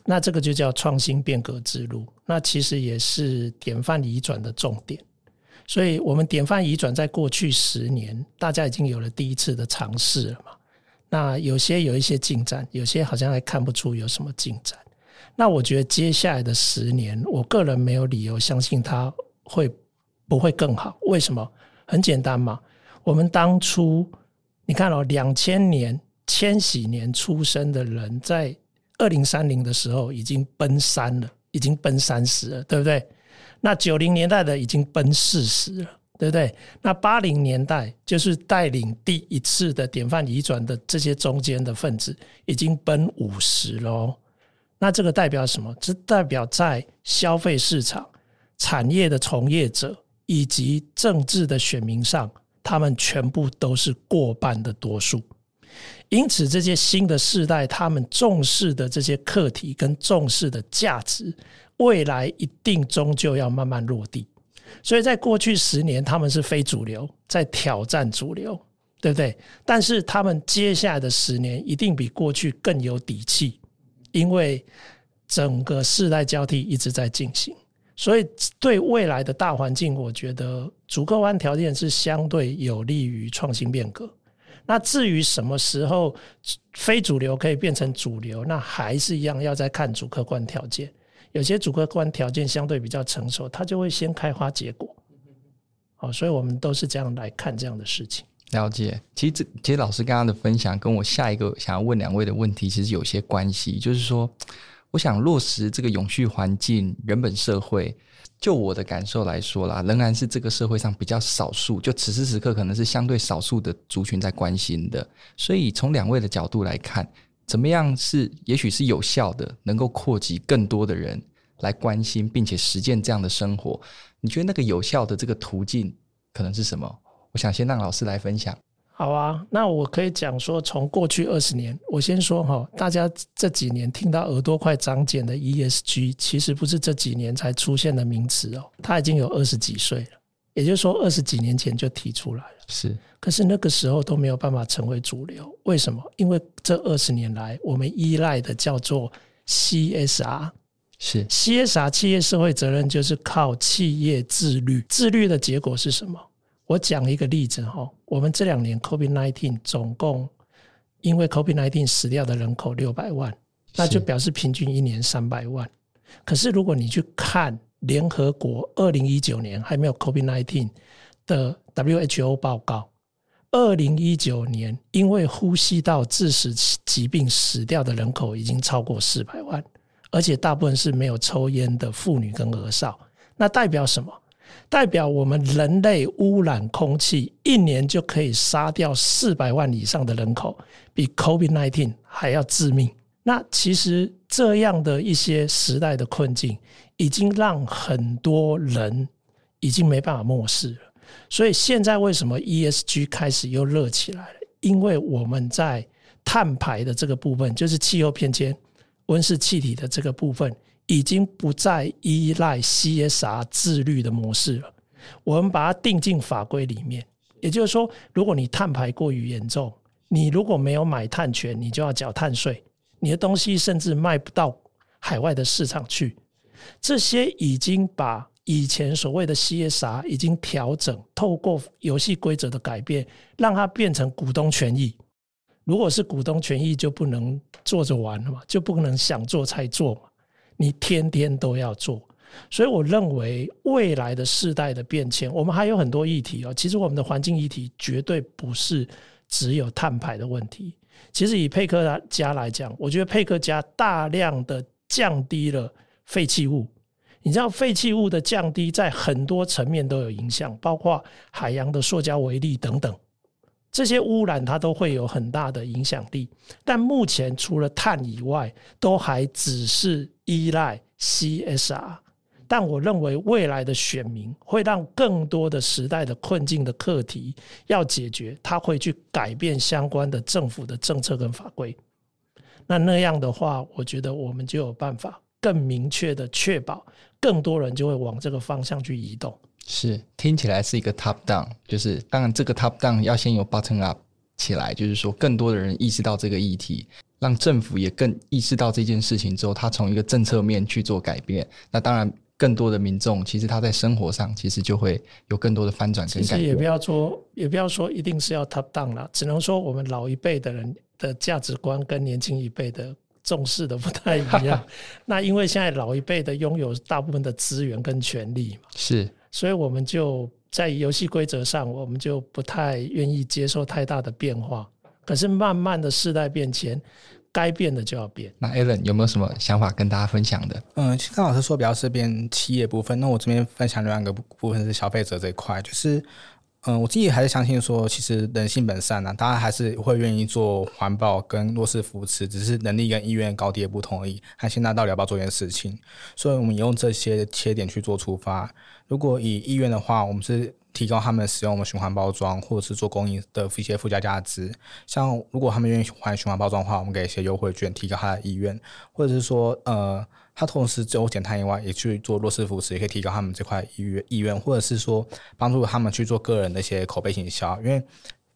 [0.04, 5.02] 那这个就叫创新变革之路，那其实也是典范移转的重点。
[5.66, 10.52] 所以我们典范移转在过去十年，大家已经有了第一次的尝试了嘛。
[11.14, 14.76] 那有些有一些进展，有些好像还看不出有什么进展。
[15.36, 19.72] 那我觉得接下来的十年，我个人没有理由相信它会
[20.26, 20.98] 不会更好。
[21.02, 21.48] 为什么？
[21.86, 22.58] 很简单嘛，
[23.04, 24.10] 我们当初
[24.66, 28.52] 你看哦，两千年千禧年出生的人，在
[28.98, 33.06] 二零三零的时候已经奔三了，已经奔三十了，对不对？
[33.60, 35.90] 那九零年代的已经奔四十了。
[36.18, 36.54] 对不对？
[36.80, 44.14] 那八零年代就是带领第一次的典范移转的这些中间的分子，已经奔五十喽。
[44.78, 45.74] 那这个代表什么？
[45.80, 48.06] 这代表在消费市场、
[48.58, 49.96] 产业的从业者
[50.26, 52.30] 以及政治的选民上，
[52.62, 55.22] 他们全部都是过半的多数。
[56.10, 61.34] 因此，这些新的世代，他们重视的这些课题跟重视的价值，
[61.78, 64.28] 未来一定终究要慢慢落地。
[64.82, 68.58] 所以在过去十年，他们是非主流，在挑战主流，
[69.00, 69.36] 对不对？
[69.64, 73.60] 但是他们接下来的十年一定比过去更有底气，
[74.12, 74.64] 因为
[75.26, 77.54] 整个世代交替一直在进行。
[77.96, 78.26] 所以
[78.58, 84.12] 对未来的大环境，我觉得主客观条件是相对有利于创新变革。
[84.66, 86.16] 那至于什么时候
[86.72, 90.92] 非主流可以变成主流，那还是一样要再看主客观条件。
[91.34, 94.94] 有些主客观条件相对比较成熟，它就会先开花结果。
[95.96, 98.24] 好，所以我们都是这样来看这样的事情。
[98.52, 104.30] 了解，其实这其实老师刚刚的分享跟我下一个想要问两位的问题其实有些关系，就是说，
[104.92, 107.96] 我想落实这个永续环境、人本社会，
[108.38, 115.04] 就我的感受来说啦，仍然是这个社会上比较少数，就此时此刻可能是相对少数的族群在关心的。
[115.36, 117.04] 所以从两位的角度来看。
[117.46, 121.22] 怎么样是也许是有效的，能够扩及更多的人
[121.60, 123.80] 来关心并且实践这样的生活？
[124.20, 125.94] 你觉得那个有效的这个途径
[126.32, 126.98] 可能是什么？
[127.32, 128.56] 我想先让老师来分享。
[128.96, 140.06] 好啊，那我可以讲说，从过去二十年，我先说哈，大家这几年听到耳朵快长茧的 ESG，其实不是这几年才出现的名词哦，它已经有二十几岁了。
[140.54, 142.58] 也就是说，二十几年前就提出来了。
[142.68, 145.52] 是，可是那个时候都没有办法成为主流。
[145.64, 146.02] 为什么？
[146.16, 149.12] 因为这二十年来，我们依赖的叫做
[149.46, 150.50] CSR。
[150.96, 154.82] 是 CSR，企业社会责任就是靠企业自律。
[154.88, 156.18] 自律的结果是什么？
[156.66, 157.90] 我讲一个例子哈。
[158.06, 160.26] 我们这两年 COVID-19 总共
[161.00, 163.36] 因为 COVID-19 死掉的人口六百万，
[163.74, 165.68] 那就表示平均一年三百万。
[166.24, 170.68] 可是如果你去看，联合国二零一九年还没有 COVID-19
[171.26, 172.88] 的 WHO 报告，
[173.50, 176.52] 二零一九年因为呼吸道致死
[176.84, 179.62] 疾病死掉的人口已经超过四百万，
[180.10, 182.98] 而且大部分是没有抽烟的妇女跟儿少。
[183.36, 184.12] 那代表什么？
[184.68, 190.56] 代表我们人类污染空气，一年就可以杀掉四百万以上的人口，
[190.92, 192.88] 比 COVID-19 还要致命。
[193.26, 196.56] 那其实这样的一些时代的困境，
[196.98, 199.08] 已经让很多人
[199.60, 200.78] 已经没办法漠视了。
[201.30, 204.40] 所以现在为什么 ESG 开始又热起来了？
[204.60, 205.86] 因为我们在
[206.22, 208.54] 碳排的这个部分，就是气候变迁、
[209.06, 214.70] 温室气体的这个部分，已经不再依赖 CSR 自律的模式了。
[215.22, 217.02] 我们把它定进法规里面，
[217.40, 219.72] 也就是说，如果你碳排过于严重，
[220.08, 222.62] 你如果没有买碳权，你就要缴碳税。
[223.04, 224.58] 你的东西甚至卖不到
[224.98, 226.16] 海外的市场去，
[226.80, 234.96] 这些已经把以前所谓的 CSR 已经调整，透过游戏规则的改变，让它变成股东权益。
[235.64, 240.00] 如果是股东权益，就不能坐着玩了嘛，就不能想做才做嘛，
[240.56, 242.02] 你天天都要做。
[242.50, 246.54] 所以我认为未来的世代的变迁，我们还有很多议题哦。
[246.54, 248.88] 其实我们的环境议题绝对不是
[249.28, 250.74] 只有碳排的问题。
[251.12, 255.72] 其实以配客嘉来讲，我觉得配客嘉大量的降低了
[256.04, 256.66] 废弃物。
[257.22, 262.94] 你知道废弃物的降低在很多层面都有影响，包括海洋的塑胶微粒等等，
[263.72, 266.28] 这些污染它都会有很大的影响力。
[266.64, 272.03] 但目前除了碳以外，都还只是依赖 CSR。
[272.46, 277.34] 但我认为未来的选民会让更多的时代的困境的课题
[277.66, 281.76] 要解决，他会去改变相关的政府的政策跟法规。
[282.66, 286.84] 那那样的话，我觉得我们就有办法更明确的确保
[287.20, 289.38] 更多人就会往这个方向去移动。
[289.66, 293.98] 是，听起来是一个 top down，就是当然这个 top down 要先由 button up
[294.36, 296.86] 起来，就是说更多的人意识到这个议题，
[297.18, 301.46] 让政府也更意识到这件事情之后，他从一个政策面去做改变。
[301.70, 302.12] 那当然。
[302.36, 306.38] 更多的民众，其实他在生活上，其实就会有更多的翻转跟改变。
[306.40, 314.62] 其实也不要说，也不要说一定是要 top down 了，只能说我们老一辈的人的价值观跟年轻一辈的重视的不太一样。
[315.06, 324.68] 那因为现在老一辈的拥有大部分的资源跟权利嘛，是，所以我们就在游戏规则上，我们就不太愿意接受太大的变化。
[325.06, 326.80] 可是慢慢的世代变迁，
[327.34, 328.32] 该变的就要变。
[328.38, 330.62] 那 Alan 有没有什么想法跟大家分享的？
[330.76, 336.02] 嗯，刚老师说比较是变企业部分，那我这边分享另外一个部分是消费者这一块，就是。
[336.66, 344.18] 嗯，我自己还是相信说，其实人性本善呢、啊，大家还是会愿意做环保跟弱势扶持，只是能力跟意愿高低的不同而已。
[344.38, 345.78] 看现在到底要不要做这件事情，
[346.16, 348.50] 所以我们用这些切点去做出发。
[348.86, 354.52] 如果以意愿的话，我们是提高他们使用我们循环包装，或者是做公益的一些附加价值。
[354.86, 358.60] 像如果他们愿意换循环包装的话，我们给一些优惠券，提高他的意愿，
[358.92, 360.06] 或者是说，呃。
[360.36, 365.06] 他同时只有减碳以外，也去做弱势扶持，也可以提高他们这块意愿意愿，或者是说
[365.36, 367.56] 帮助他们去做个人的一些口碑营销。
[367.58, 367.80] 因为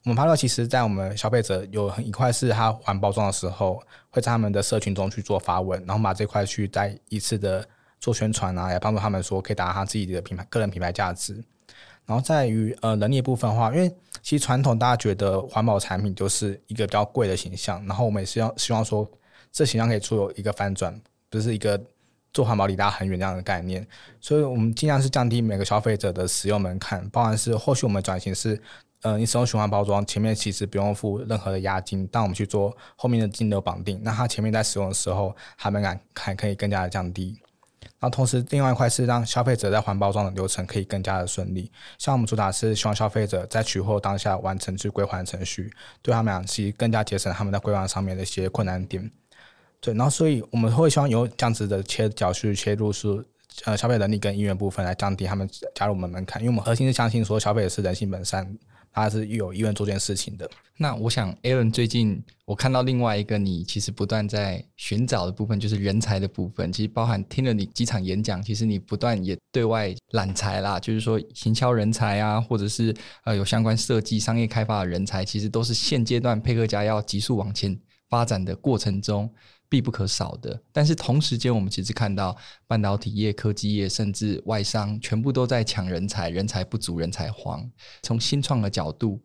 [0.05, 11.45] 我们发现，其实，在我们消费者有很一块是他还包装的时候，会在他们的社群中去做发文，然后把这块去再一次的做宣传啊，也帮助他们说可以达到他自己的品牌个人品牌价值。
[12.09, 13.89] 然后在于呃能力部分的话，因为
[14.23, 19.09] 其实传统大家觉得环保产品就是一个比较贵的形象，然后我们也是要希望说
[19.53, 21.01] 这形象可以出一个翻转。
[21.31, 21.79] 不是一个
[22.33, 23.87] 做环保离大家很远这样的概念，
[24.19, 28.59] 所以我们尽量是降低每个消费者的使用门槛，包含是后续我们转型是，
[29.03, 37.39] 呃，你使用循环包装，前面其实不用付任何的押金，但我们去做后面的金流绑定，那它前面在使用的时候，还门槛还可以更加的降低。
[38.01, 49.11] 然后同时，另外一块是让消费者在环包装的流程可以更加的顺利，像我们主打是希望消费者在取货当下完成去归还程序，对他们俩其实更加节省他们在归还上面的一些困难点。
[49.81, 53.09] 对，然后所以我们会希望有这样子的切角去切入，是
[53.65, 58.57] 呃消费能力跟意愿部分来降低他们加入我们门槛，因为我们核心是相信说消费者是人性本善，
[58.99, 60.49] 他是有意愿做这件事情的。
[60.81, 66.73] 那我想，Alan 最近我看到另外一个你其实不断在寻找的部分，就是人才的部分。
[66.73, 77.77] 其实包含听了你几场演讲，其实你不断也对外揽才啦，就是说行销人才啊，或者是呃有相关设计、商业开发的人才，其实都是现阶段配客嘉要急速往前
[78.09, 79.29] 发展的过程中。
[79.69, 82.35] 必不可少的，但是同时间，我们其实看到
[82.67, 87.71] 半导体业、科技业，甚至外商，全部都在抢人才，人才不足，人才荒。
[88.03, 89.21] 从新创的角度，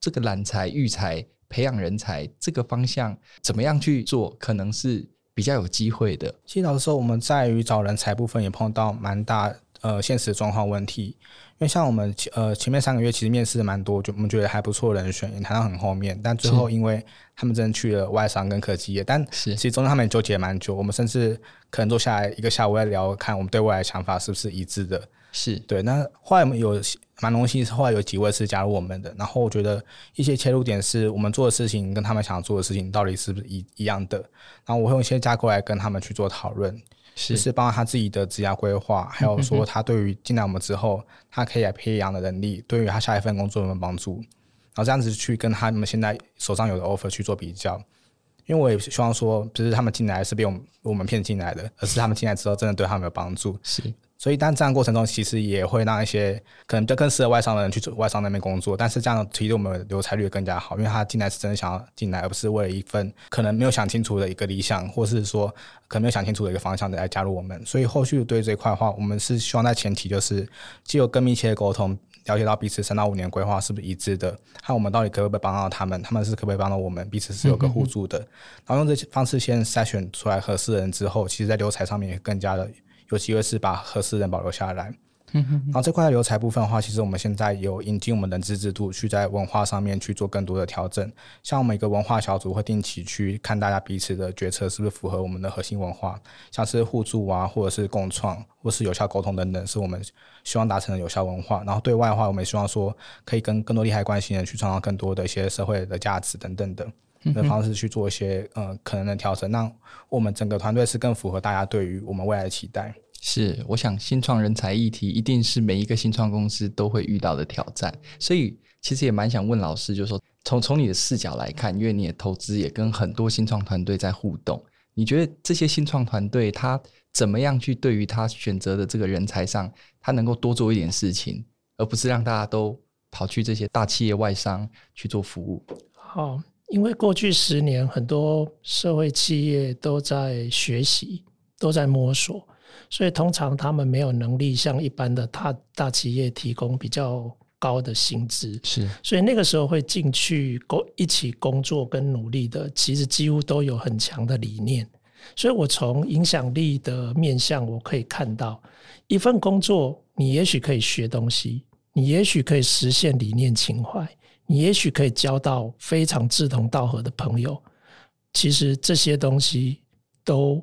[0.00, 6.34] 这个揽才、育才、培养人才这个方向，怎么样去做，可能是比较有机会的。
[6.44, 11.16] 其实老实说，我们在于找人才部分也碰到蛮大呃现实状况问题。
[11.58, 17.02] 因为像我们呃前面三个月其实面试蛮多，就我们觉得还不错的人选，也谈到很后面，但最后因为
[17.34, 20.74] 他们真的去了外商跟科技业，但其实中间他们也纠结蛮久。
[20.74, 21.40] 我们甚至
[21.70, 25.02] 可能坐下来一个下午来聊，看我们对未来的想法是不是一致的。
[25.32, 25.80] 是对。
[25.82, 26.78] 那后来我们有
[27.20, 29.82] 蛮荣幸，后来有几位是加入我们的，然后我觉得
[30.14, 34.18] 一些切入点是我们做的事情跟他们想做的事情到底是不是一一样的，
[34.66, 36.78] 然后我会用一些架构来跟他们去做讨论。
[37.16, 44.16] 是，是包括他自己的职业规划，还有说他对于进来我们之后，他可以来培养的能力，对于他下一份工作有没有帮助？
[44.74, 47.76] 然后这样子去跟他们现在手上有的 offer 去做比较，
[48.44, 53.58] 因为我也希望说，不是他们进来是被我们我们骗进来的，而是他们进来之后真的对他们有帮助。
[53.62, 53.82] 是。
[54.18, 58.74] 所以，但这样过程中，其实也会让一些可能就更适合外商的人去做外商那边工作。
[58.74, 65.54] 但是这样提供我们留才率更加好，因为他进来是真的想要进来，而不是为了一份可能没有想清楚的一个理想，或是说
[65.86, 67.64] 可能没有想清楚的一个方向的来加入我们。
[67.66, 70.48] 所以后续对这一块的话，我们是希望在前提就是
[70.82, 71.90] 既有更密切的沟通，
[72.24, 78.18] 了解到彼此三到五年规划是不是一致的，看我们到底可不可以帮到他们，他们是可不可以帮到我们，彼此是有个互助的。
[78.64, 82.66] 然后用这些方式先筛选出来合适的人之后，其实在留才上面也更加的。
[83.10, 84.92] 有机会是把合适人保留下来，
[85.32, 91.10] 然后这块留才部分的话，其实我们现在有引进我们人资制度，去在文化上面去做更多的调整。
[91.42, 96.18] 像我们一个文化小组会定期去看大家彼此的决策是不是符合我们的核心文化，
[96.50, 100.02] 像是互助啊，或者是共创，或是有效沟通等等，是我们
[100.44, 101.62] 希望达成的有效文化。
[101.66, 106.86] 然后对外的话，我们也希望说可以跟更多利害关系人去创造更多的一些社会的价值等等的。
[107.32, 109.70] 的方式去做一些呃可能的调整，让
[110.08, 112.94] 我们整个团队是更符合大家对于我们未来的期待。
[113.20, 117.92] 是，我想新创人才议题一定是每一个新创公司都会遇到的挑战。
[118.20, 124.62] 所以其实也蛮想问老师，就是说从从你的视角来看，因为你的投资也跟很多新创团队在互动，
[124.94, 126.80] 你觉得这些新创团队他
[127.12, 131.44] 怎么样去对于他选择的这个人才上，他能够多做一点事情，
[131.78, 132.78] 而不是让大家都
[133.10, 135.64] 跑去这些大企业外商去做服务？
[135.94, 136.40] 好。
[136.68, 141.22] 因为过去十年，很多社会企业都在学习，
[141.58, 142.46] 都在摸索，
[142.90, 148.58] 所以通常他们没有能力向一般的大大企业提供比较高的薪资。
[148.64, 154.86] 是，所以那个时候会进去工一起工作跟努力的，其实几乎都有很强的理念。
[155.34, 158.60] 所以我从影响力的面向，我可以看到，
[159.06, 164.06] 一份工作，你也许可以学东西，你也许可以实现理念情怀。
[164.46, 167.60] 你也许可以交到非常志同道合的朋友。
[168.32, 169.80] 其实这些东西
[170.22, 170.62] 都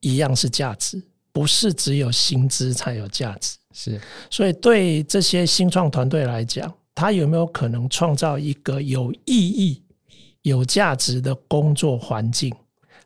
[0.00, 1.02] 一样是价值，
[1.32, 3.56] 不是只有薪资才有价值。
[3.72, 9.82] 是，所以对这些新创团队来讲，他有没有可能创造一个有意义、
[10.42, 12.54] 有价值的工作环境？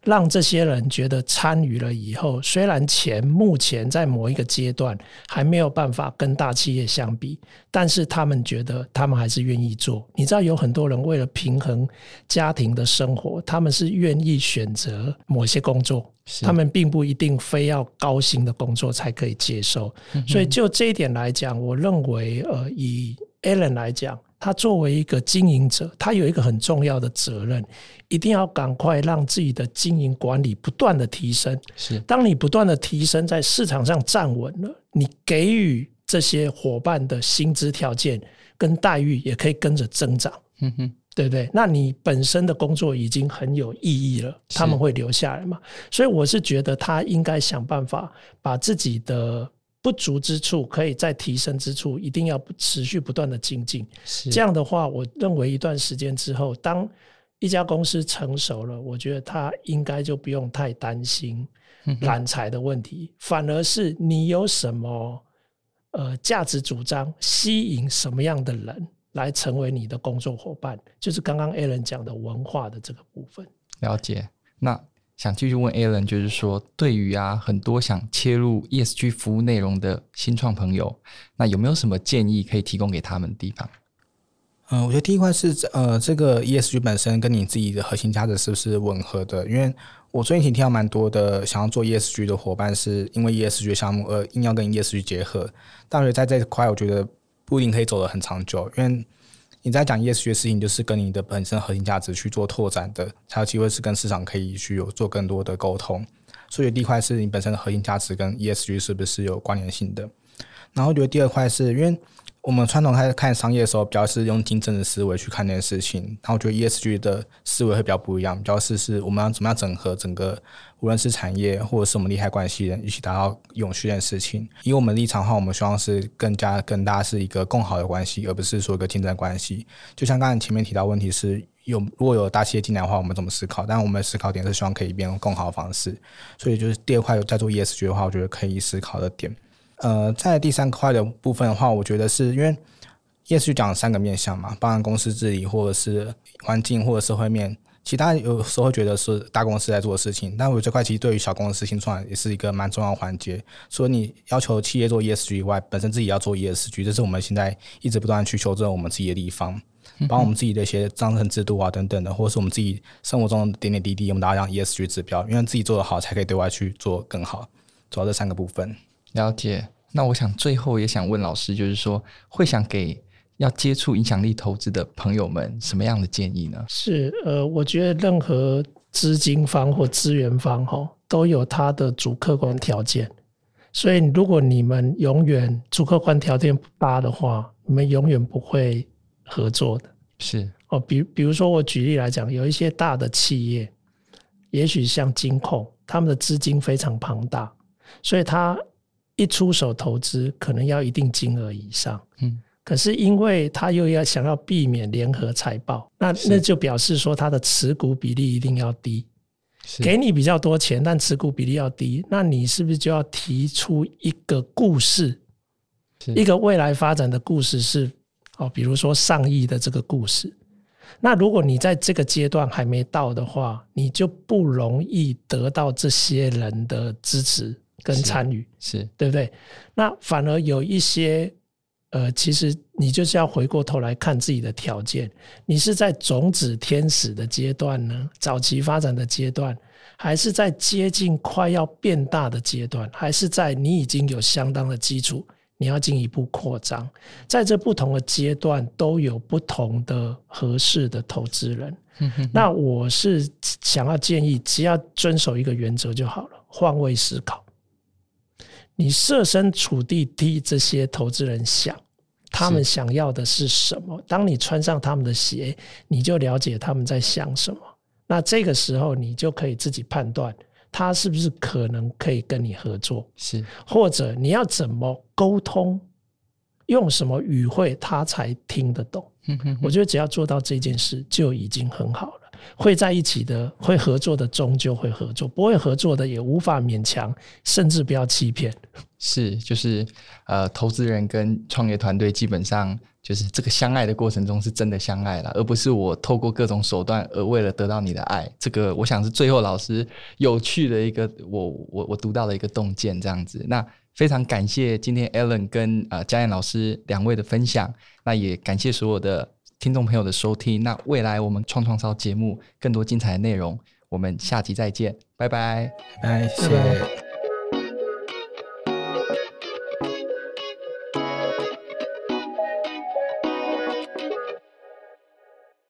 [0.06, 4.96] 让这些人觉得参与了以后，虽然钱目前在某一个阶段
[5.26, 7.36] 还没有办法跟大企业相比，
[7.72, 10.08] 但是他们觉得他们还是愿意做。
[10.14, 11.86] 你知道，有很多人为了平衡
[12.28, 16.08] 家庭的生活，他们是愿意选择某些工作，
[16.40, 19.92] 他们并不一定非要高薪的工作才可以接受。
[20.28, 24.16] 所以就这一点来讲，我认为，呃，以 Alan 来讲。
[24.46, 27.64] 他作为一个经营者，他有一个很重要的责任，
[28.06, 31.60] 一定要赶快让自己的经营管理不断的提升。
[31.74, 38.22] 是，当你不断的提升，在市场上站稳了，你给予这些伙伴的薪资条件
[38.56, 40.32] 跟待遇也可以跟着增长。
[40.60, 41.50] 嗯哼，对不对？
[41.52, 45.58] 那你本身的工作已经很有意义了，他们会留下来嘛？
[45.90, 49.50] 所以我是觉得他应该想办法把自己的。
[49.86, 53.86] 不足之处，可以再提升之处，一定要持续不断的精进。
[54.32, 56.88] 这样的话，我认为一段时间之后，当
[57.38, 61.46] 一家公司成熟了，我觉得他应该就不用太担心
[62.00, 65.24] 揽才的问题，反而是你有什么
[65.92, 73.46] 呃价值主张，吸引什么样的人来成为你的工作伙伴，就是刚刚 Alan 讲的文化的这个部分。
[73.82, 74.28] 了解，
[74.58, 74.84] 那。
[75.16, 80.94] 想继续问 Alan，就是说，对于啊很多想切入 ESG 服务内容的新创朋友，
[81.36, 83.68] 那有没有什么建议可以提供给他们的地方？
[84.68, 89.48] 嗯、我觉得第一块是呃，这个 ESG 本身跟你自己的核心价值是不是吻合的？
[89.48, 89.74] 因为
[90.10, 95.48] 我最近听到蛮多的想要做 ESG 的伙伴，是因为 ESG 项目而硬要跟 ESG 结合，
[95.88, 97.08] 但我觉得在这块，我觉得
[97.44, 99.06] 不一定可以走得很长久，因为。
[99.66, 106.06] 你在讲 ESG 的事情，就是跟你的本身核心价值去做拓展的，才有机会是跟市场可以去有做更多的沟通。
[106.48, 110.08] 所以第一块是你本身的核心价值跟 ESG 是不是有关联性的？
[110.72, 111.98] 然后觉得第二块是因为。
[112.46, 116.02] 我们传统开始看商业的时候，比较是用竞争的思维去看这件事情。
[116.22, 120.40] 然后我觉得 ESG 的思维会比较不一样，比较是是我们要怎么样整合整个，
[120.78, 124.48] 无论是产业或者是我们利害关系人一起达到永续的事情。
[124.62, 129.66] 以我们立场的话，我们希望是更加跟大家是一个更好的关系，而不是说一个竞争关系。
[129.96, 133.66] 就像刚才前面提到问题是有如果有大企业进来的话，我们怎么思考？
[133.66, 136.00] 但我们思考点是希望可以变更好的方式。
[136.38, 139.34] 所以就是第二块有在做 ESG 的话，我觉得可以思考的点。
[139.78, 142.56] 呃，在第三块的部分的话，我觉得是因为
[143.26, 146.14] ESG 讲了三个面向嘛，包含公司治理或者是
[146.44, 147.56] 环境或者社会面。
[147.84, 153.40] 其他有时候会觉得是大公司在做的事情，但我这块其实对于小公司新创也是一个蛮重要的环节。
[153.68, 159.60] 所以你要求企业做 ESG 以外，本身自己要做 ESG，这是我们现在一直不断去修正我们自己的地方，
[160.08, 167.48] 把我们自己的一些章程制度啊等等的，或者是我们自己生活中的点点滴滴，我们大家让 ESG 指标，因为自己做得好，才可以对外去做更好。
[167.88, 168.76] 主要这三个部分。
[169.16, 173.02] 了解，那我想最后也想问老师，就是说会想给
[173.38, 176.64] 要接触影响力投资的朋友们什么样的建议呢？
[176.68, 178.62] 是呃，我觉得任何
[178.92, 183.10] 资金方或资源方哈都有它的主客观条件，
[183.72, 188.86] 所以如果你们永远主客观条件不搭的话，你们永远不会
[189.24, 189.88] 合作的。
[190.18, 193.72] 是哦，比比如说我举例来讲，有一些大的企业，
[194.50, 197.50] 也许像金控，他们的资金非常庞大，
[198.02, 198.58] 所以他。
[199.16, 209.06] 一出手投资可能要一定金额以上，嗯，可是因为他又要想要避免联合财报，那那就表示说他的持股比例一定要低，
[209.78, 215.18] 给你比较多钱，但持股比例要低，那你是不是就要提出一个故事，
[216.14, 217.90] 一个未来发展的故事是
[218.36, 220.30] 哦，比如说上亿的这个故事，
[221.00, 227.58] 那如果你在这个阶段还没到的话，你就不容易得到这些人的支持。
[227.82, 229.32] 跟参与是，是对不对？
[229.74, 231.32] 那反而有一些，
[231.90, 235.10] 呃，其实你就是要回过头来看自己的条件。
[235.44, 239.56] 你是在种子天使的阶段呢，早期发展的阶段，
[239.96, 246.88] 还是在接近快要变大的阶段，还是在你已经有相当的基础，你要进一步扩张？
[247.28, 251.76] 在这不同的阶段，都有不同的合适的投资人。
[252.32, 253.26] 那我是
[253.62, 257.45] 想要建议，只要遵守一个原则就好了，换位思考。
[258.76, 261.74] 你设身处地替这些投资人想，
[262.30, 264.00] 他们想要的是什么？
[264.06, 265.56] 当你穿上他们的鞋，
[265.88, 267.58] 你就了解他们在想什么。
[268.06, 270.32] 那这个时候，你就可以自己判断
[270.70, 275.80] 他是不是可能可以跟你合作，是或者你要怎么沟通，
[276.66, 279.10] 用什么语汇他才听得懂。
[279.62, 282.25] 我觉得只要做到这件事就已经很好了。
[282.54, 288.54] 会在一起的，会合作的终究会合作，不会合作的也无法勉强，甚至不要欺骗。
[288.98, 289.84] 是，就是
[290.26, 298.28] 呃，投资人跟创业团队基本上就是这个相爱的过程中是真的相爱了，而不是我透过各种手段而为了得到你的爱。
[298.38, 299.86] 这个我想是最后老师
[300.16, 303.44] 有趣的一个我我我读到的一个洞见这样子。
[303.48, 307.72] 那非常感谢今天 Alan 跟呃佳燕老师两位的分享，
[308.04, 309.28] 那也感谢所有的
[309.58, 310.62] 听众朋友的收听。
[310.62, 315.70] 那未来我们创创烧节目更多精彩的内容，我们下集再见，拜拜，
[316.02, 317.05] 拜，谢谢。